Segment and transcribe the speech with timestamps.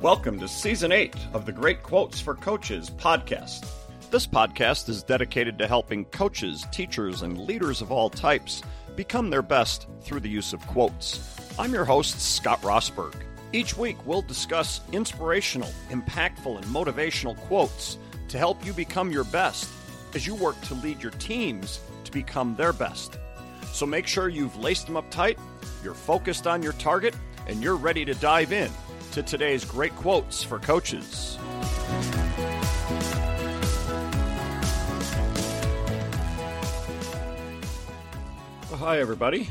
[0.00, 3.66] Welcome to Season 8 of the Great Quotes for Coaches podcast.
[4.10, 8.62] This podcast is dedicated to helping coaches, teachers, and leaders of all types
[8.96, 11.38] become their best through the use of quotes.
[11.58, 13.14] I'm your host, Scott Rosberg.
[13.52, 17.98] Each week, we'll discuss inspirational, impactful, and motivational quotes
[18.28, 19.68] to help you become your best
[20.14, 23.18] as you work to lead your teams to become their best.
[23.74, 25.38] So make sure you've laced them up tight,
[25.84, 27.14] you're focused on your target,
[27.46, 28.70] and you're ready to dive in
[29.12, 31.36] to today's great quotes for coaches.
[38.68, 39.48] Well, hi, everybody.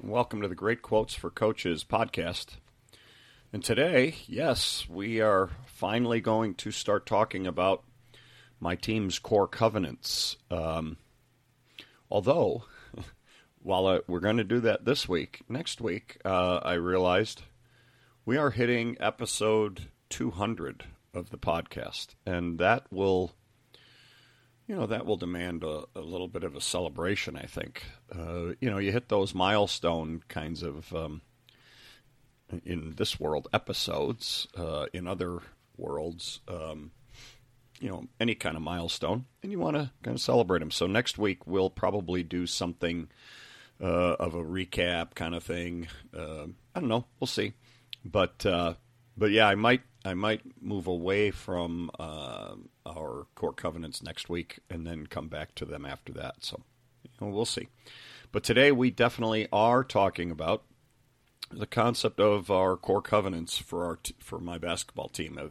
[0.00, 2.56] Welcome to the Great Quotes for Coaches podcast.
[3.52, 7.84] And today, yes, we are finally going to start talking about
[8.60, 10.38] my team's core covenants.
[10.50, 10.96] Um,
[12.10, 12.64] although,
[13.62, 17.42] while I, we're going to do that this week, next week, uh, I realized
[18.24, 23.32] we are hitting episode 200 of the podcast, and that will,
[24.66, 27.36] you know, that will demand a, a little bit of a celebration.
[27.36, 27.82] I think,
[28.14, 31.22] uh, you know, you hit those milestone kinds of um,
[32.64, 34.46] in this world episodes.
[34.56, 35.38] Uh, in other
[35.76, 36.92] worlds, um,
[37.80, 40.70] you know, any kind of milestone, and you want to kind of celebrate them.
[40.70, 43.08] So next week we'll probably do something
[43.82, 45.88] uh, of a recap kind of thing.
[46.16, 47.06] Uh, I don't know.
[47.18, 47.54] We'll see
[48.04, 48.74] but uh,
[49.16, 52.54] but yeah, I might I might move away from uh,
[52.86, 56.36] our core covenants next week and then come back to them after that.
[56.40, 56.62] So
[57.02, 57.68] you know, we'll see.
[58.32, 60.64] But today we definitely are talking about
[61.50, 65.38] the concept of our core covenants for our t- for my basketball team.
[65.38, 65.48] Uh,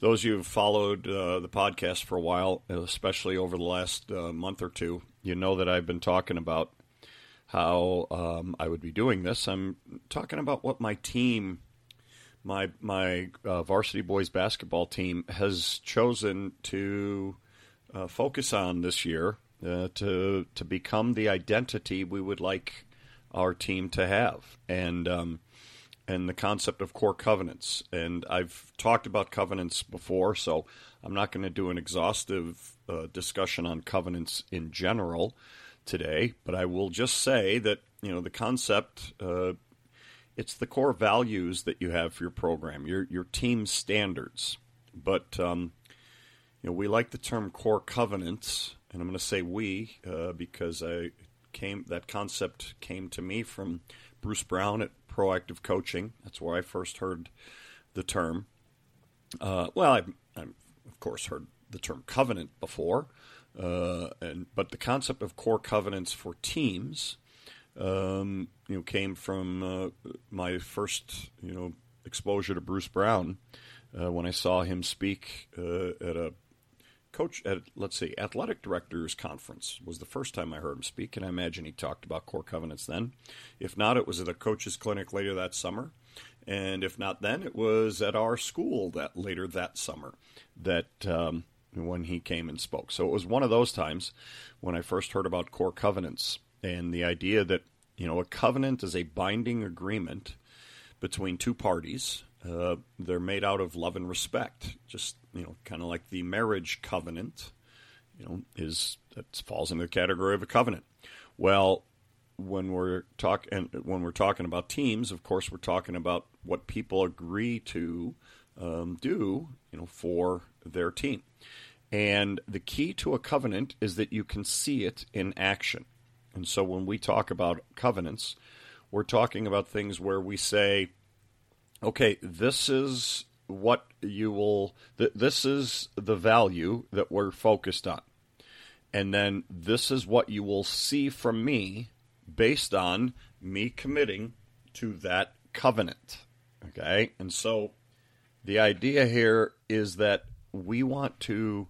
[0.00, 4.62] those who've followed uh, the podcast for a while, especially over the last uh, month
[4.62, 6.72] or two, you know that I've been talking about
[7.46, 9.48] how um, I would be doing this.
[9.48, 9.76] I'm
[10.08, 11.60] talking about what my team
[12.48, 17.36] my my uh, varsity boys basketball team has chosen to
[17.94, 22.86] uh, focus on this year uh, to to become the identity we would like
[23.32, 25.40] our team to have, and um,
[26.08, 27.82] and the concept of core covenants.
[27.92, 30.64] And I've talked about covenants before, so
[31.04, 35.36] I'm not going to do an exhaustive uh, discussion on covenants in general
[35.84, 39.52] today, but I will just say that you know the concept uh,
[40.38, 44.56] it's the core values that you have for your program, your your team standards.
[44.94, 45.72] But um,
[46.62, 50.32] you know, we like the term core covenants, and I'm going to say we uh,
[50.32, 51.10] because I
[51.52, 53.80] came that concept came to me from
[54.20, 56.12] Bruce Brown at Proactive Coaching.
[56.22, 57.30] That's where I first heard
[57.94, 58.46] the term.
[59.40, 60.02] Uh, well, I,
[60.36, 63.08] I of course heard the term covenant before,
[63.60, 67.16] uh, and but the concept of core covenants for teams
[67.78, 71.72] um, you know, came from uh, my first, you know,
[72.04, 73.38] exposure to Bruce Brown
[73.98, 76.34] uh, when I saw him speak uh, at a
[77.12, 81.16] coach at let's see athletic directors conference was the first time I heard him speak,
[81.16, 83.12] and I imagine he talked about core covenants then.
[83.58, 85.92] If not, it was at a coaches clinic later that summer,
[86.46, 90.14] and if not then, it was at our school that later that summer
[90.60, 91.06] that.
[91.06, 91.44] Um,
[91.74, 92.90] when he came and spoke.
[92.90, 94.12] So it was one of those times
[94.60, 97.62] when I first heard about core covenants and the idea that
[97.96, 100.36] you know a covenant is a binding agreement
[101.00, 102.24] between two parties.
[102.48, 106.22] Uh, they're made out of love and respect, just you know, kind of like the
[106.22, 107.52] marriage covenant.
[108.18, 110.84] You know, is that falls into the category of a covenant.
[111.36, 111.84] Well,
[112.36, 116.66] when we're talk and when we're talking about teams, of course, we're talking about what
[116.66, 118.14] people agree to
[118.60, 121.22] um, do, you know, for their team.
[121.90, 125.86] And the key to a covenant is that you can see it in action.
[126.34, 128.36] And so when we talk about covenants,
[128.90, 130.90] we're talking about things where we say,
[131.82, 138.00] okay, this is what you will, th- this is the value that we're focused on.
[138.92, 141.90] And then this is what you will see from me
[142.32, 144.34] based on me committing
[144.74, 146.18] to that covenant.
[146.68, 147.12] Okay?
[147.18, 147.72] And so
[148.44, 151.68] the idea here is that we want to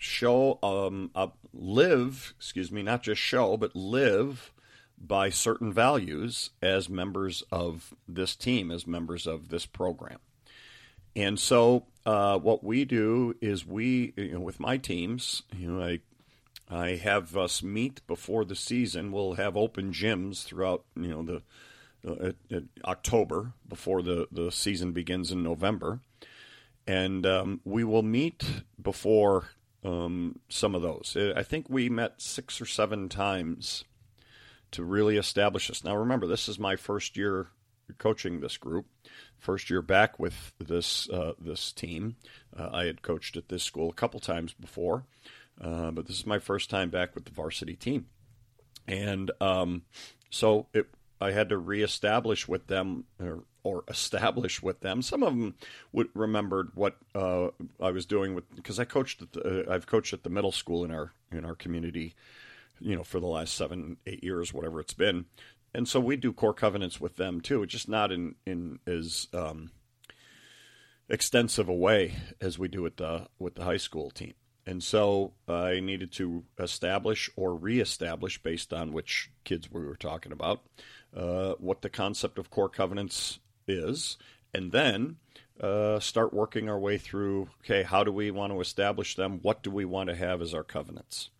[0.00, 1.10] show um,
[1.52, 4.50] live, excuse me, not just show, but live
[4.98, 10.18] by certain values as members of this team, as members of this program.
[11.14, 15.84] And so, uh, what we do is we, you know, with my teams, you know,
[15.84, 16.00] I
[16.70, 19.12] I have us meet before the season.
[19.12, 21.42] We'll have open gyms throughout, you know, the
[22.56, 26.00] uh, October before the the season begins in November,
[26.86, 29.50] and um, we will meet before
[29.84, 31.16] um, some of those.
[31.36, 33.84] I think we met six or seven times
[34.72, 35.84] to really establish this.
[35.84, 37.48] Now, remember, this is my first year
[37.98, 38.86] coaching this group.
[39.38, 42.16] First year back with this uh, this team.
[42.56, 45.04] Uh, I had coached at this school a couple times before,
[45.60, 48.06] uh, but this is my first time back with the varsity team,
[48.86, 49.82] and um,
[50.28, 50.88] so it,
[51.20, 55.02] I had to reestablish with them or, or, establish with them.
[55.02, 55.54] Some of them
[55.92, 57.48] would remembered what uh,
[57.80, 59.22] I was doing with because I coached.
[59.22, 62.14] At the, uh, I've coached at the middle school in our in our community,
[62.80, 65.26] you know, for the last seven eight years, whatever it's been
[65.72, 69.70] and so we do core covenants with them too, just not in in as um,
[71.08, 74.34] extensive a way as we do with the with the high school team.
[74.66, 80.32] And so I needed to establish or reestablish, based on which kids we were talking
[80.32, 80.62] about,
[81.16, 84.16] uh, what the concept of core covenants is,
[84.54, 85.16] and then
[85.60, 87.48] uh, start working our way through.
[87.64, 89.40] Okay, how do we want to establish them?
[89.42, 91.30] What do we want to have as our covenants?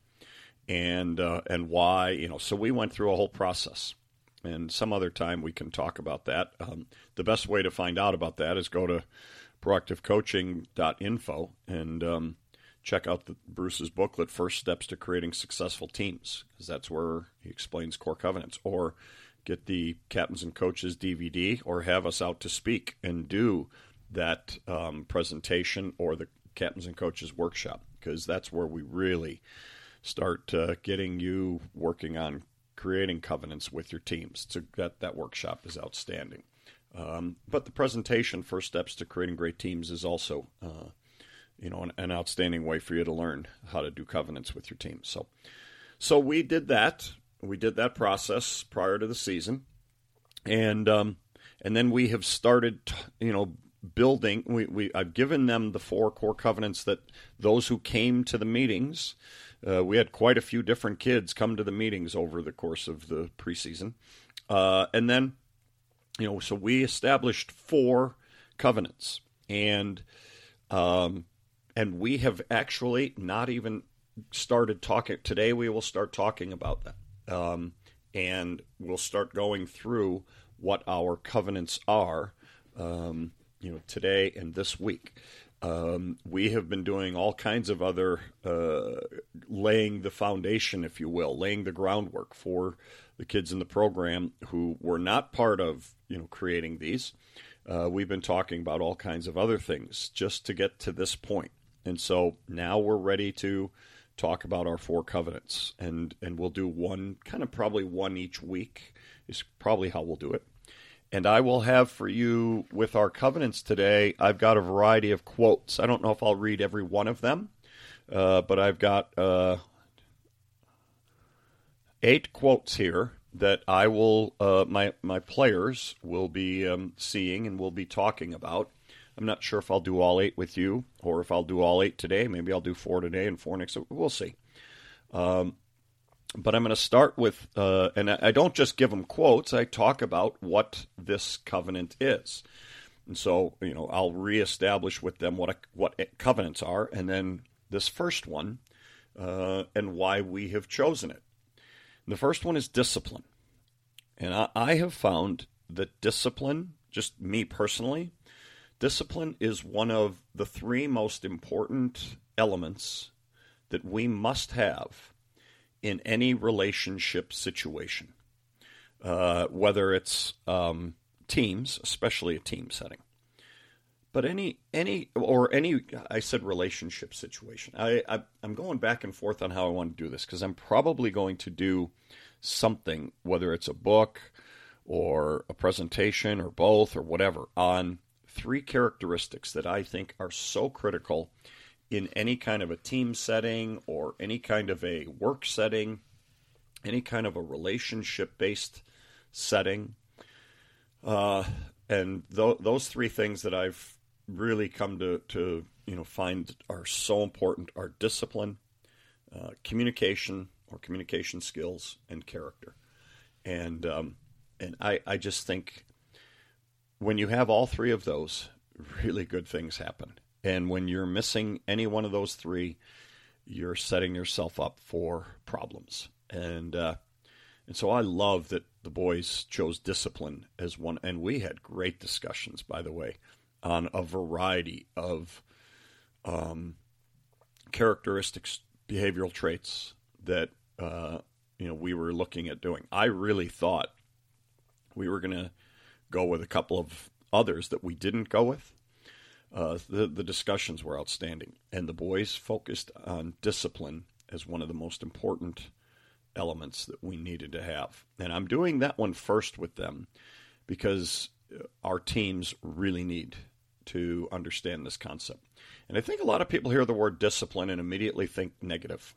[0.71, 3.95] and uh, and why you know so we went through a whole process
[4.45, 6.53] and some other time we can talk about that.
[6.61, 9.05] Um, the best way to find out about that is go to
[9.61, 12.37] proactivecoaching.info and um,
[12.83, 17.51] check out the, Bruce's booklet, First Steps to Creating Successful Teams, because that's where he
[17.51, 18.59] explains core covenants.
[18.65, 18.95] Or
[19.45, 23.69] get the Captains and Coaches DVD, or have us out to speak and do
[24.11, 29.41] that um, presentation or the Captains and Coaches workshop, because that's where we really
[30.03, 32.43] start uh, getting you working on
[32.77, 34.47] creating covenants with your teams.
[34.49, 36.43] So that that workshop is outstanding.
[36.95, 40.89] Um, but the presentation, first steps to creating great teams, is also uh,
[41.61, 44.71] you know an, an, outstanding way for you to learn how to do covenants with
[44.71, 45.01] your team.
[45.03, 45.27] So
[45.99, 47.13] so we did that.
[47.43, 49.65] We did that process prior to the season,
[50.45, 51.17] and um,
[51.63, 52.81] and then we have started
[53.19, 53.55] you know
[53.95, 54.45] building.
[54.47, 57.01] We, we I've given them the four core covenants that
[57.39, 59.15] those who came to the meetings
[59.67, 62.89] uh, we had quite a few different kids come to the meetings over the course
[62.89, 63.93] of the preseason.
[64.49, 65.35] Uh, and then,
[66.19, 68.17] you know, so we established four
[68.57, 69.21] covenants.
[69.49, 70.03] And,
[70.71, 71.27] um,
[71.77, 73.83] and we have actually not even
[74.33, 75.19] started talking.
[75.23, 76.95] Today, we will start talking about that.
[77.31, 77.73] Um,
[78.15, 80.25] and we'll start going through
[80.59, 82.33] what our covenants are,
[82.79, 85.15] um, you know, today and this week.
[85.63, 89.01] Um, we have been doing all kinds of other uh,
[89.49, 92.79] laying the foundation, if you will, laying the groundwork for
[93.19, 97.13] the kids in the program who were not part of you know creating these.
[97.71, 101.15] Uh, we've been talking about all kinds of other things just to get to this
[101.15, 101.51] point,
[101.85, 103.71] and so now we're ready to
[104.21, 108.43] talk about our four covenants, and and we'll do one kind of probably one each
[108.43, 108.95] week
[109.29, 110.43] is probably how we'll do it.
[111.13, 115.25] And I will have for you with our covenants today, I've got a variety of
[115.25, 115.81] quotes.
[115.81, 117.49] I don't know if I'll read every one of them,
[118.13, 119.57] uh, but I've got uh,
[122.03, 127.59] eight quotes here that I will, uh, my, my players will be um, seeing and
[127.59, 128.71] will be talking about.
[129.21, 131.83] I'm not sure if I'll do all eight with you or if I'll do all
[131.83, 132.27] eight today.
[132.27, 133.77] Maybe I'll do four today and four next.
[133.91, 134.35] We'll see.
[135.13, 135.57] Um,
[136.35, 139.65] but I'm going to start with, uh, and I don't just give them quotes, I
[139.65, 142.43] talk about what this covenant is.
[143.07, 147.43] And so, you know, I'll reestablish with them what, a, what covenants are, and then
[147.69, 148.59] this first one,
[149.19, 151.23] uh, and why we have chosen it.
[152.07, 153.25] And the first one is discipline.
[154.17, 158.13] And I, I have found that discipline, just me personally,
[158.81, 163.11] discipline is one of the three most important elements
[163.69, 165.13] that we must have
[165.83, 168.09] in any relationship situation,
[169.05, 170.95] uh, whether it's um,
[171.29, 172.99] teams, especially a team setting,
[174.13, 177.75] but any any or any I said relationship situation.
[177.77, 180.43] I, I am going back and forth on how I want to do this because
[180.43, 181.91] I'm probably going to do
[182.41, 184.21] something, whether it's a book
[184.85, 187.99] or a presentation or both or whatever, on
[188.41, 191.31] three characteristics that I think are so critical
[191.91, 196.01] in any kind of a team setting or any kind of a work setting,
[196.85, 198.83] any kind of a relationship based
[199.31, 199.95] setting.
[201.05, 201.45] Uh,
[201.91, 203.95] and th- those three things that I've
[204.27, 208.57] really come to, to you know find are so important are discipline,
[209.35, 212.75] uh, communication or communication skills, and character.
[213.45, 214.17] And um,
[214.59, 215.85] and I, I just think
[217.01, 218.49] when you have all three of those,
[219.03, 220.13] really good things happen.
[220.45, 222.77] And when you're missing any one of those three,
[223.45, 226.09] you're setting yourself up for problems.
[226.31, 226.95] And uh,
[227.67, 230.99] and so I love that the boys chose discipline as one.
[231.03, 233.17] And we had great discussions, by the way,
[233.63, 235.43] on a variety of
[236.25, 236.77] um,
[237.73, 241.19] characteristics, behavioral traits that uh,
[241.59, 242.87] you know we were looking at doing.
[242.93, 243.89] I really thought
[244.95, 245.51] we were going to
[246.11, 248.73] go with a couple of others that we didn't go with.
[249.53, 254.69] Uh, the the discussions were outstanding, and the boys focused on discipline as one of
[254.69, 255.71] the most important
[256.37, 258.05] elements that we needed to have.
[258.19, 260.07] And I'm doing that one first with them
[260.67, 261.31] because
[261.83, 263.37] our teams really need
[263.87, 265.49] to understand this concept.
[265.89, 269.17] And I think a lot of people hear the word discipline and immediately think negative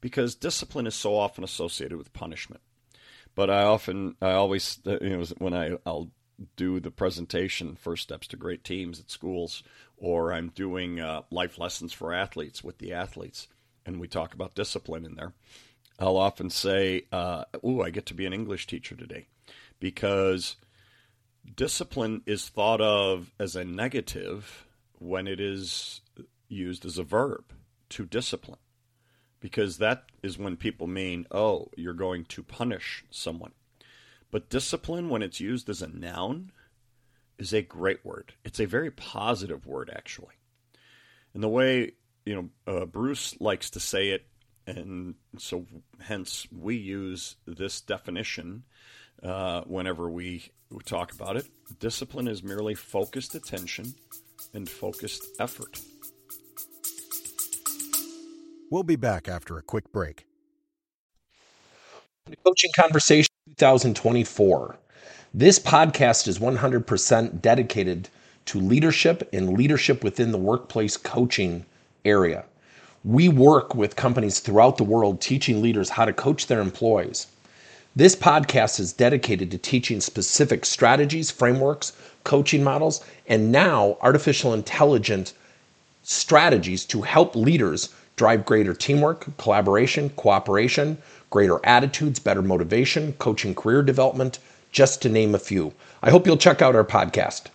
[0.00, 2.62] because discipline is so often associated with punishment.
[3.34, 6.10] But I often, I always, you know, when I, I'll
[6.56, 9.62] do the presentation, First Steps to Great Teams at schools,
[9.96, 13.48] or I'm doing uh, life lessons for athletes with the athletes,
[13.84, 15.32] and we talk about discipline in there.
[15.98, 19.28] I'll often say, uh, "Ooh, I get to be an English teacher today,"
[19.80, 20.56] because
[21.54, 24.66] discipline is thought of as a negative
[24.98, 26.02] when it is
[26.48, 27.44] used as a verb
[27.88, 28.58] to discipline,
[29.40, 33.52] because that is when people mean, "Oh, you're going to punish someone."
[34.30, 36.52] But discipline, when it's used as a noun,
[37.38, 38.34] is a great word.
[38.44, 40.34] It's a very positive word, actually.
[41.34, 41.92] And the way
[42.24, 42.34] you
[42.66, 44.26] know uh, Bruce likes to say it,
[44.66, 45.66] and so
[46.00, 48.64] hence we use this definition
[49.22, 50.50] uh, whenever we
[50.84, 51.46] talk about it.
[51.78, 53.94] Discipline is merely focused attention
[54.54, 55.80] and focused effort.
[58.70, 60.26] We'll be back after a quick break.
[62.44, 64.76] Coaching Conversation 2024.
[65.32, 68.08] This podcast is 100% dedicated
[68.46, 71.64] to leadership and leadership within the workplace coaching
[72.04, 72.44] area.
[73.04, 77.28] We work with companies throughout the world teaching leaders how to coach their employees.
[77.94, 81.92] This podcast is dedicated to teaching specific strategies, frameworks,
[82.24, 85.32] coaching models, and now artificial intelligence
[86.02, 90.98] strategies to help leaders drive greater teamwork, collaboration, cooperation,
[91.30, 94.38] greater attitudes, better motivation, coaching career development,
[94.72, 95.72] just to name a few.
[96.02, 97.46] I hope you'll check out our podcast.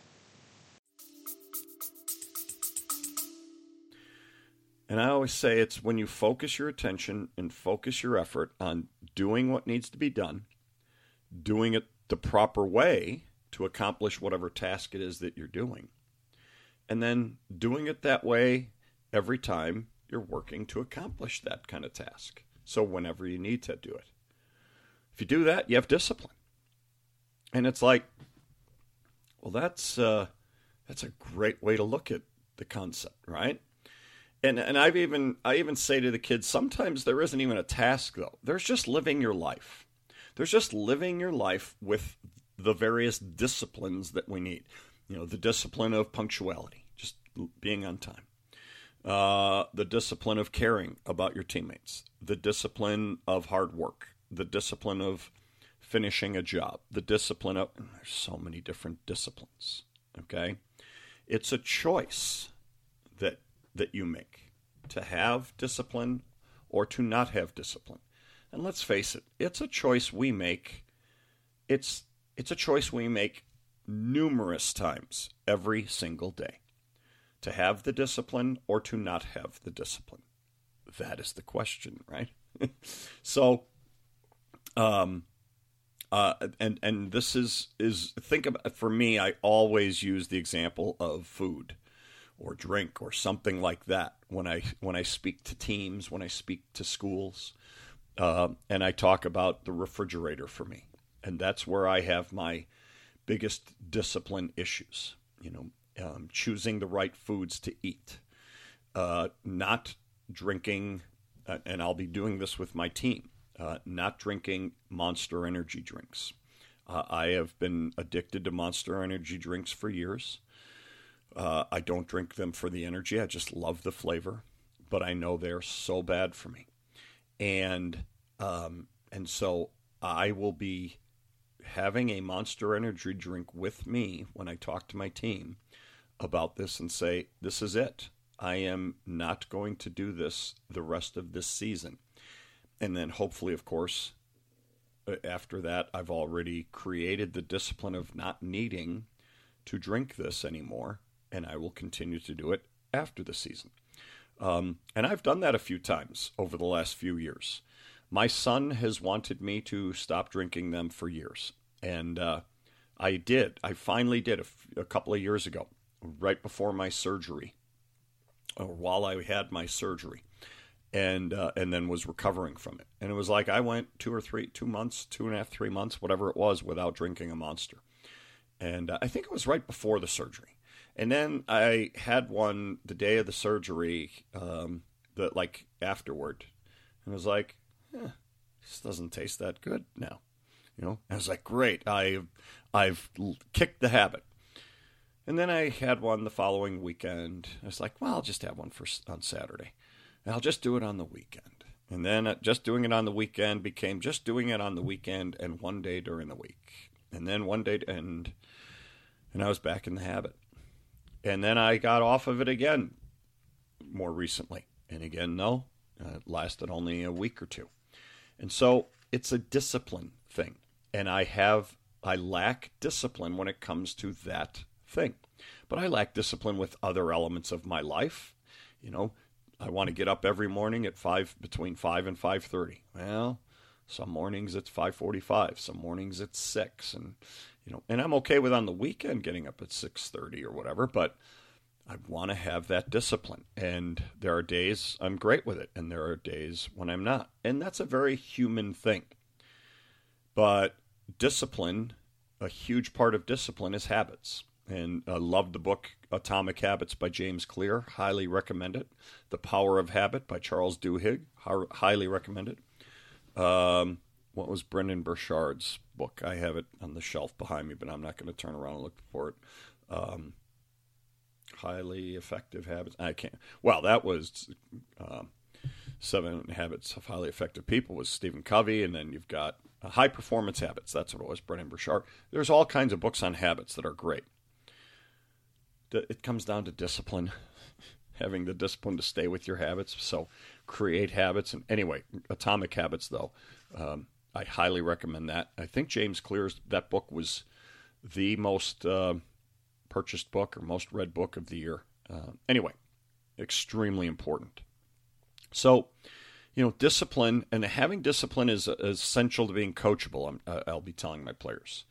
[4.87, 8.87] And I always say it's when you focus your attention and focus your effort on
[9.15, 10.43] doing what needs to be done,
[11.41, 15.87] doing it the proper way to accomplish whatever task it is that you're doing,
[16.89, 18.71] and then doing it that way
[19.13, 22.43] every time you're working to accomplish that kind of task.
[22.63, 24.05] So whenever you need to do it.
[25.13, 26.35] If you do that, you have discipline.
[27.53, 28.03] And it's like,
[29.41, 30.27] well, that's uh,
[30.87, 32.21] that's a great way to look at
[32.57, 33.59] the concept, right?
[34.43, 37.63] and and I've even I even say to the kids sometimes there isn't even a
[37.63, 38.37] task though.
[38.43, 39.85] There's just living your life.
[40.35, 42.17] There's just living your life with
[42.57, 44.63] the various disciplines that we need.
[45.07, 47.15] You know, the discipline of punctuality, just
[47.59, 48.23] being on time.
[49.03, 55.01] Uh, the discipline of caring about your teammates, the discipline of hard work, the discipline
[55.01, 55.31] of
[55.79, 59.83] finishing a job, the discipline of there's so many different disciplines.
[60.19, 60.57] Okay,
[61.25, 62.49] it's a choice
[63.17, 63.39] that
[63.73, 64.51] that you make
[64.89, 66.21] to have discipline
[66.69, 67.99] or to not have discipline.
[68.51, 70.85] And let's face it, it's a choice we make.
[71.67, 72.03] It's
[72.37, 73.45] it's a choice we make
[73.87, 76.59] numerous times every single day.
[77.41, 80.21] To have the discipline or to not have the discipline.
[80.97, 82.29] That is the question, right?
[83.23, 83.63] so
[84.77, 85.23] um
[86.11, 89.17] uh, and and this is is think about for me.
[89.17, 91.75] I always use the example of food
[92.37, 96.27] or drink or something like that when I when I speak to teams, when I
[96.27, 97.53] speak to schools,
[98.17, 100.85] uh, and I talk about the refrigerator for me,
[101.23, 102.65] and that's where I have my
[103.25, 105.15] biggest discipline issues.
[105.41, 105.65] You know,
[106.01, 108.19] um, choosing the right foods to eat,
[108.95, 109.95] uh, not
[110.31, 111.01] drinking,
[111.47, 113.29] uh, and I'll be doing this with my team.
[113.59, 116.33] Uh, not drinking Monster Energy drinks.
[116.87, 120.39] Uh, I have been addicted to Monster Energy drinks for years.
[121.35, 123.21] Uh, I don't drink them for the energy.
[123.21, 124.43] I just love the flavor,
[124.89, 126.67] but I know they're so bad for me,
[127.39, 128.03] and
[128.39, 129.69] um, and so
[130.01, 130.97] I will be
[131.63, 135.57] having a Monster Energy drink with me when I talk to my team
[136.23, 138.09] about this and say, "This is it.
[138.39, 141.99] I am not going to do this the rest of this season,"
[142.79, 144.13] and then hopefully, of course.
[145.23, 149.07] After that, I've already created the discipline of not needing
[149.65, 150.99] to drink this anymore
[151.31, 152.63] and I will continue to do it
[152.93, 153.71] after the season.
[154.39, 157.61] Um, and I've done that a few times over the last few years.
[158.09, 162.41] My son has wanted me to stop drinking them for years, and uh,
[162.97, 163.59] I did.
[163.63, 165.67] I finally did a, f- a couple of years ago,
[166.01, 167.55] right before my surgery,
[168.57, 170.23] or while I had my surgery,
[170.93, 172.87] and uh, and then was recovering from it.
[172.99, 175.49] And it was like I went two or three, two months, two and a half,
[175.49, 177.77] three months, whatever it was, without drinking a monster
[178.61, 180.55] and uh, I think it was right before the surgery.
[180.95, 184.83] And then I had one the day of the surgery, um,
[185.15, 186.45] the like afterward,
[187.03, 187.55] and was like,
[187.91, 190.19] "This doesn't taste that good now."
[190.77, 192.27] You know, and I was like, "Great, I've
[192.73, 193.09] I've
[193.53, 194.23] kicked the habit."
[195.27, 197.47] And then I had one the following weekend.
[197.63, 199.73] I was like, "Well, I'll just have one for on Saturday,
[200.25, 203.05] and I'll just do it on the weekend." And then uh, just doing it on
[203.05, 206.91] the weekend became just doing it on the weekend and one day during the week,
[207.11, 208.33] and then one day and
[209.33, 210.35] and I was back in the habit.
[211.23, 212.95] And then I got off of it again
[213.91, 214.65] more recently.
[214.89, 215.65] And again, no,
[216.03, 217.69] uh, it lasted only a week or two.
[218.39, 220.55] And so it's a discipline thing.
[220.93, 225.15] And I have, I lack discipline when it comes to that thing.
[225.69, 228.33] But I lack discipline with other elements of my life.
[228.81, 229.11] You know,
[229.59, 232.83] I want to get up every morning at five, between five and five thirty.
[232.95, 233.39] Well,
[233.87, 235.59] some mornings it's five forty-five.
[235.59, 237.15] Some mornings it's six, and
[237.65, 240.87] you know, and I'm okay with on the weekend getting up at 6:30 or whatever,
[240.87, 241.15] but
[241.87, 243.45] I want to have that discipline.
[243.55, 247.29] And there are days I'm great with it and there are days when I'm not.
[247.43, 249.03] And that's a very human thing.
[250.33, 250.75] But
[251.17, 251.93] discipline,
[252.39, 254.43] a huge part of discipline is habits.
[254.71, 257.83] And I love the book Atomic Habits by James Clear.
[257.89, 258.87] Highly recommend it.
[259.29, 261.23] The Power of Habit by Charles Duhigg.
[261.35, 263.41] Highly recommend it.
[263.41, 263.97] Um,
[264.33, 266.21] what was Brendon Burchard's book?
[266.23, 268.75] I have it on the shelf behind me, but I'm not going to turn around
[268.75, 269.35] and look for it.
[269.89, 270.33] Um,
[271.57, 272.95] highly effective habits.
[272.97, 273.37] I can't.
[273.61, 274.49] Well, that was
[275.01, 275.31] um,
[275.99, 280.07] Seven Habits of Highly Effective People was Stephen Covey, and then you've got uh, High
[280.07, 280.93] Performance Habits.
[280.93, 281.41] That's what it was.
[281.41, 282.03] Brendon Burchard.
[282.31, 284.23] There's all kinds of books on habits that are great.
[285.93, 287.31] It comes down to discipline,
[288.13, 289.95] having the discipline to stay with your habits.
[289.99, 290.27] So
[290.67, 291.53] create habits.
[291.53, 293.31] And anyway, Atomic Habits though.
[293.75, 295.51] Um, I highly recommend that.
[295.57, 297.43] I think James Clear's that book was
[298.03, 299.15] the most uh,
[299.89, 301.83] purchased book or most read book of the year.
[302.09, 302.71] Uh, anyway,
[303.37, 304.61] extremely important.
[305.51, 305.87] So,
[306.55, 310.39] you know, discipline and having discipline is, essential to being coachable.
[310.47, 311.85] i I'll be telling my players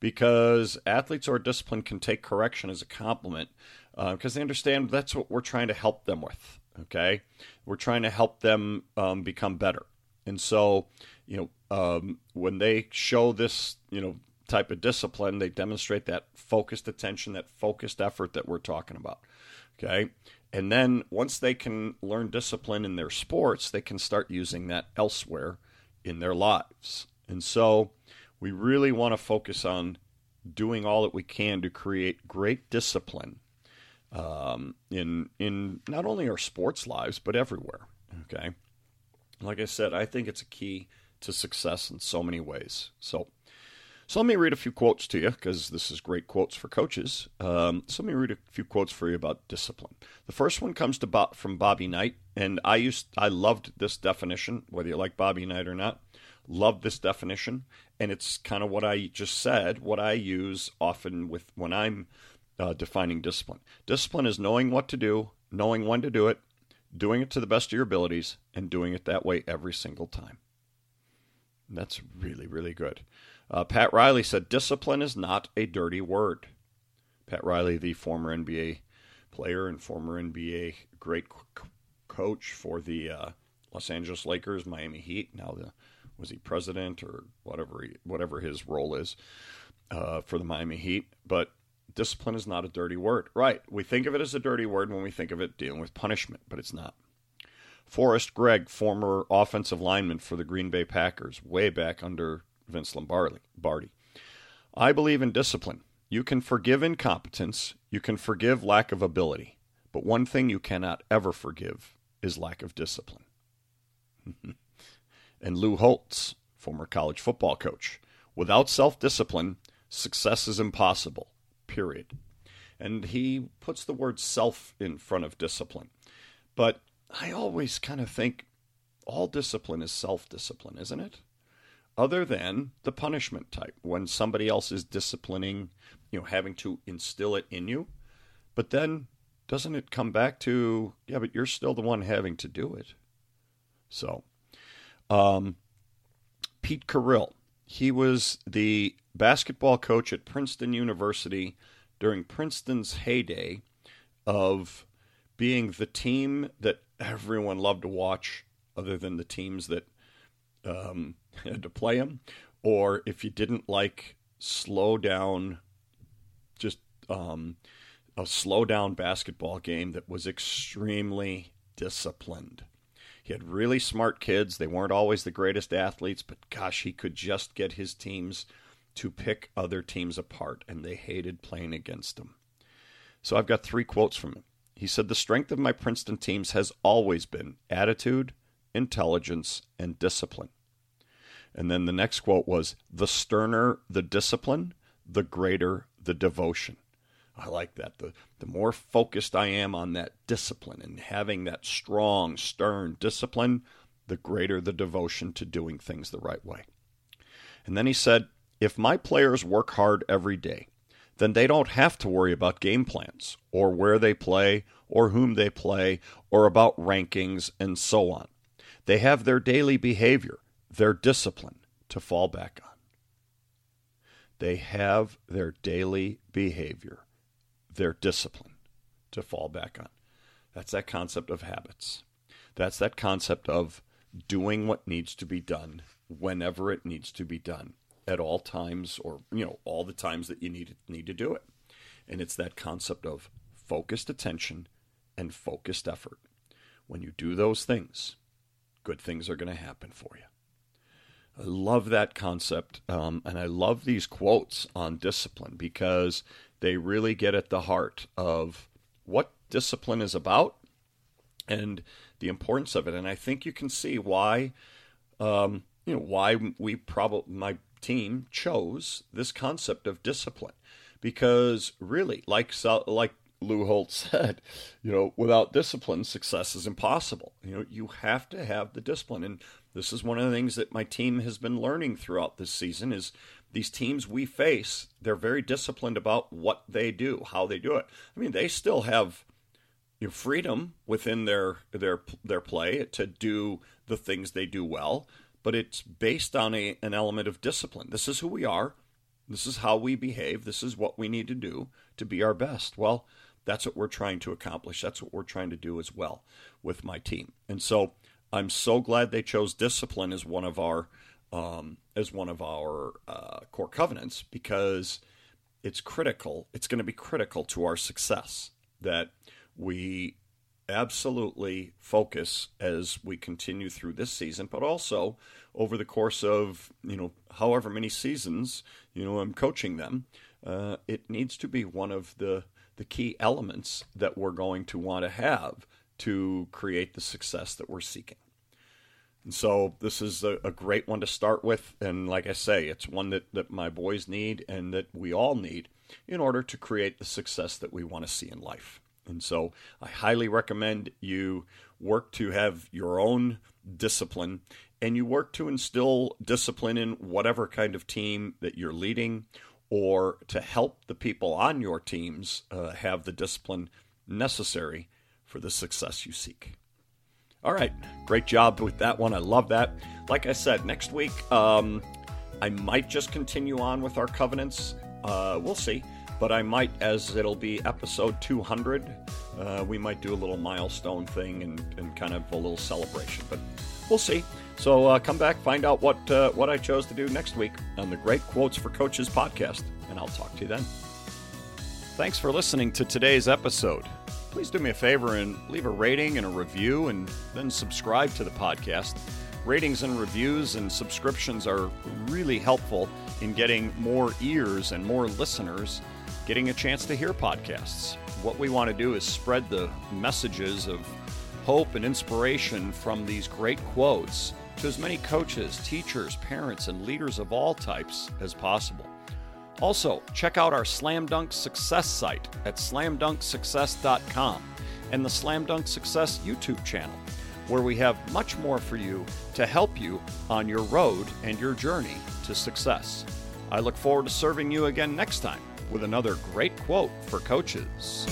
[0.00, 3.48] because athletes or discipline can take correction as a compliment
[3.94, 6.60] because uh, they understand that's what we're trying to help them with.
[6.78, 7.22] Okay,
[7.64, 9.86] we're trying to help them um, become better,
[10.26, 10.86] and so
[11.26, 16.26] you know um, when they show this, you know, type of discipline, they demonstrate that
[16.34, 19.20] focused attention, that focused effort that we're talking about.
[19.78, 20.10] Okay.
[20.56, 24.86] And then once they can learn discipline in their sports, they can start using that
[24.96, 25.58] elsewhere
[26.02, 27.08] in their lives.
[27.28, 27.90] And so
[28.40, 29.98] we really want to focus on
[30.54, 33.40] doing all that we can to create great discipline
[34.10, 37.80] um, in in not only our sports lives but everywhere.
[38.22, 38.52] Okay,
[39.42, 40.88] like I said, I think it's a key
[41.20, 42.92] to success in so many ways.
[42.98, 43.26] So,
[44.06, 46.68] so let me read a few quotes to you because this is great quotes for
[46.68, 47.28] coaches.
[47.40, 49.94] Um, so let me read a few quotes for you about discipline.
[50.26, 53.96] The first one comes to Bo- from Bobby Knight, and I used I loved this
[53.96, 56.00] definition, whether you like Bobby Knight or not.
[56.46, 57.64] Loved this definition,
[57.98, 59.80] and it's kind of what I just said.
[59.80, 62.06] What I use often with when I'm
[62.60, 63.60] uh, defining discipline.
[63.86, 66.38] Discipline is knowing what to do, knowing when to do it,
[66.96, 70.06] doing it to the best of your abilities, and doing it that way every single
[70.06, 70.38] time.
[71.68, 73.00] That's really, really good.
[73.50, 76.46] Uh, Pat Riley said, discipline is not a dirty word.
[77.26, 78.78] Pat Riley, the former NBA
[79.30, 81.68] player and former NBA great c-
[82.08, 83.28] coach for the uh,
[83.72, 85.30] Los Angeles Lakers, Miami Heat.
[85.34, 85.72] Now, the,
[86.18, 89.16] was he president or whatever he, whatever his role is
[89.90, 91.06] uh, for the Miami Heat?
[91.26, 91.50] But
[91.94, 93.28] discipline is not a dirty word.
[93.34, 93.62] Right.
[93.70, 95.94] We think of it as a dirty word when we think of it dealing with
[95.94, 96.94] punishment, but it's not.
[97.84, 103.90] Forrest Gregg, former offensive lineman for the Green Bay Packers, way back under Vince Lombardi.
[104.74, 105.82] I believe in discipline.
[106.08, 109.58] You can forgive incompetence, you can forgive lack of ability,
[109.90, 113.24] but one thing you cannot ever forgive is lack of discipline.
[115.40, 118.00] and Lou Holtz, former college football coach,
[118.36, 119.56] without self discipline,
[119.88, 121.28] success is impossible,
[121.66, 122.06] period.
[122.78, 125.88] And he puts the word self in front of discipline.
[126.54, 126.80] But
[127.20, 128.46] I always kind of think
[129.06, 131.20] all discipline is self discipline, isn't it?
[131.98, 135.70] Other than the punishment type, when somebody else is disciplining,
[136.10, 137.86] you know, having to instill it in you.
[138.54, 139.06] But then
[139.48, 142.94] doesn't it come back to, yeah, but you're still the one having to do it?
[143.88, 144.24] So,
[145.08, 145.56] um,
[146.62, 147.32] Pete Carril,
[147.64, 151.56] he was the basketball coach at Princeton University
[151.98, 153.62] during Princeton's heyday
[154.26, 154.84] of
[155.36, 158.44] being the team that everyone loved to watch,
[158.76, 159.86] other than the teams that
[160.64, 161.14] um,
[161.62, 162.20] to play them,
[162.62, 165.58] or if you didn't like slow down,
[166.58, 167.56] just um,
[168.16, 172.64] a slow down basketball game that was extremely disciplined.
[173.22, 174.58] He had really smart kids.
[174.58, 178.46] They weren't always the greatest athletes, but gosh, he could just get his teams
[178.94, 182.36] to pick other teams apart, and they hated playing against him.
[183.22, 184.44] So I've got three quotes from him.
[184.76, 188.32] He said, The strength of my Princeton teams has always been attitude,
[188.74, 190.50] intelligence, and discipline.
[191.56, 194.74] And then the next quote was, The sterner the discipline,
[195.10, 196.76] the greater the devotion.
[197.36, 197.98] I like that.
[197.98, 203.62] The, the more focused I am on that discipline and having that strong, stern discipline,
[204.06, 206.62] the greater the devotion to doing things the right way.
[207.64, 208.28] And then he said,
[208.60, 210.68] If my players work hard every day,
[211.18, 215.34] then they don't have to worry about game plans or where they play or whom
[215.34, 218.28] they play or about rankings and so on.
[218.84, 220.38] They have their daily behavior,
[220.76, 222.70] their discipline to fall back on.
[224.38, 227.00] They have their daily behavior,
[227.72, 228.54] their discipline
[229.12, 229.88] to fall back on.
[230.54, 232.02] That's that concept of habits.
[232.54, 233.82] That's that concept of
[234.28, 237.74] doing what needs to be done whenever it needs to be done
[238.08, 241.34] at all times or you know all the times that you need need to do
[241.34, 241.42] it.
[242.08, 244.68] And it's that concept of focused attention
[245.18, 246.18] and focused effort.
[246.86, 248.16] When you do those things,
[248.84, 250.24] good things are going to happen for you.
[251.38, 256.22] I love that concept, um, and I love these quotes on discipline because
[256.60, 258.68] they really get at the heart of
[259.04, 260.56] what discipline is about
[261.46, 261.82] and
[262.20, 262.94] the importance of it.
[262.94, 264.52] And I think you can see why,
[265.20, 270.54] um, you know, why we probably my team chose this concept of discipline
[271.00, 272.52] because really, like
[272.86, 274.40] like Lou Holtz said,
[274.82, 277.32] you know, without discipline, success is impossible.
[277.44, 279.42] You know, you have to have the discipline, and
[279.76, 282.94] this is one of the things that my team has been learning throughout this season
[282.94, 283.12] is
[283.52, 287.86] these teams we face, they're very disciplined about what they do, how they do it.
[288.16, 289.26] I mean, they still have
[290.10, 295.06] freedom within their their their play to do the things they do well,
[295.42, 297.88] but it's based on a, an element of discipline.
[297.90, 298.74] This is who we are.
[299.28, 300.46] This is how we behave.
[300.46, 302.78] This is what we need to do to be our best.
[302.78, 303.04] Well,
[303.44, 304.80] that's what we're trying to accomplish.
[304.80, 306.22] That's what we're trying to do as well
[306.62, 307.32] with my team.
[307.46, 307.92] And so
[308.32, 310.88] I'm so glad they chose discipline as one of our
[311.32, 315.00] um, as one of our uh, core covenants because
[315.62, 316.46] it's critical.
[316.54, 319.10] It's going to be critical to our success that
[319.56, 320.16] we
[320.68, 325.16] absolutely focus as we continue through this season, but also
[325.54, 328.62] over the course of you know however many seasons
[328.92, 330.06] you know I'm coaching them.
[330.44, 332.44] Uh, it needs to be one of the
[332.76, 335.66] the key elements that we're going to want to have
[335.98, 338.18] to create the success that we're seeking.
[339.24, 341.74] And so this is a, a, great one to start with.
[341.80, 345.34] And like I say, it's one that, that my boys need and that we all
[345.34, 345.68] need
[346.06, 348.80] in order to create the success that we want to see in life.
[349.04, 351.44] And so I highly recommend you
[351.80, 353.38] work to have your own
[353.76, 354.42] discipline
[354.80, 359.24] and you work to instill discipline in whatever kind of team that you're leading
[359.70, 363.68] or to help the people on your teams uh, have the discipline
[364.06, 364.88] necessary
[365.26, 366.54] for the success you seek.
[367.44, 367.72] All right,
[368.06, 369.14] great job with that one.
[369.14, 369.74] I love that.
[370.08, 371.82] Like I said, next week um,
[372.42, 374.74] I might just continue on with our covenants.
[375.04, 375.84] Uh, we'll see,
[376.18, 378.90] but I might, as it'll be episode 200,
[379.38, 383.24] uh, we might do a little milestone thing and, and kind of a little celebration.
[383.28, 383.38] But
[383.88, 384.24] we'll see.
[384.58, 387.52] So uh, come back, find out what uh, what I chose to do next week
[387.76, 390.64] on the Great Quotes for Coaches podcast, and I'll talk to you then.
[391.96, 393.84] Thanks for listening to today's episode.
[394.36, 398.12] Please do me a favor and leave a rating and a review, and then subscribe
[398.16, 398.98] to the podcast.
[399.46, 401.70] Ratings and reviews and subscriptions are
[402.08, 402.86] really helpful
[403.22, 405.80] in getting more ears and more listeners
[406.26, 407.96] getting a chance to hear podcasts.
[408.22, 410.86] What we want to do is spread the messages of
[411.46, 417.18] hope and inspiration from these great quotes to as many coaches, teachers, parents, and leaders
[417.18, 418.86] of all types as possible.
[419.60, 424.42] Also, check out our Slam Dunk Success site at slamdunksuccess.com
[424.92, 426.94] and the Slam Dunk Success YouTube channel,
[427.48, 431.54] where we have much more for you to help you on your road and your
[431.54, 433.04] journey to success.
[433.50, 435.40] I look forward to serving you again next time
[435.70, 438.06] with another great quote for coaches.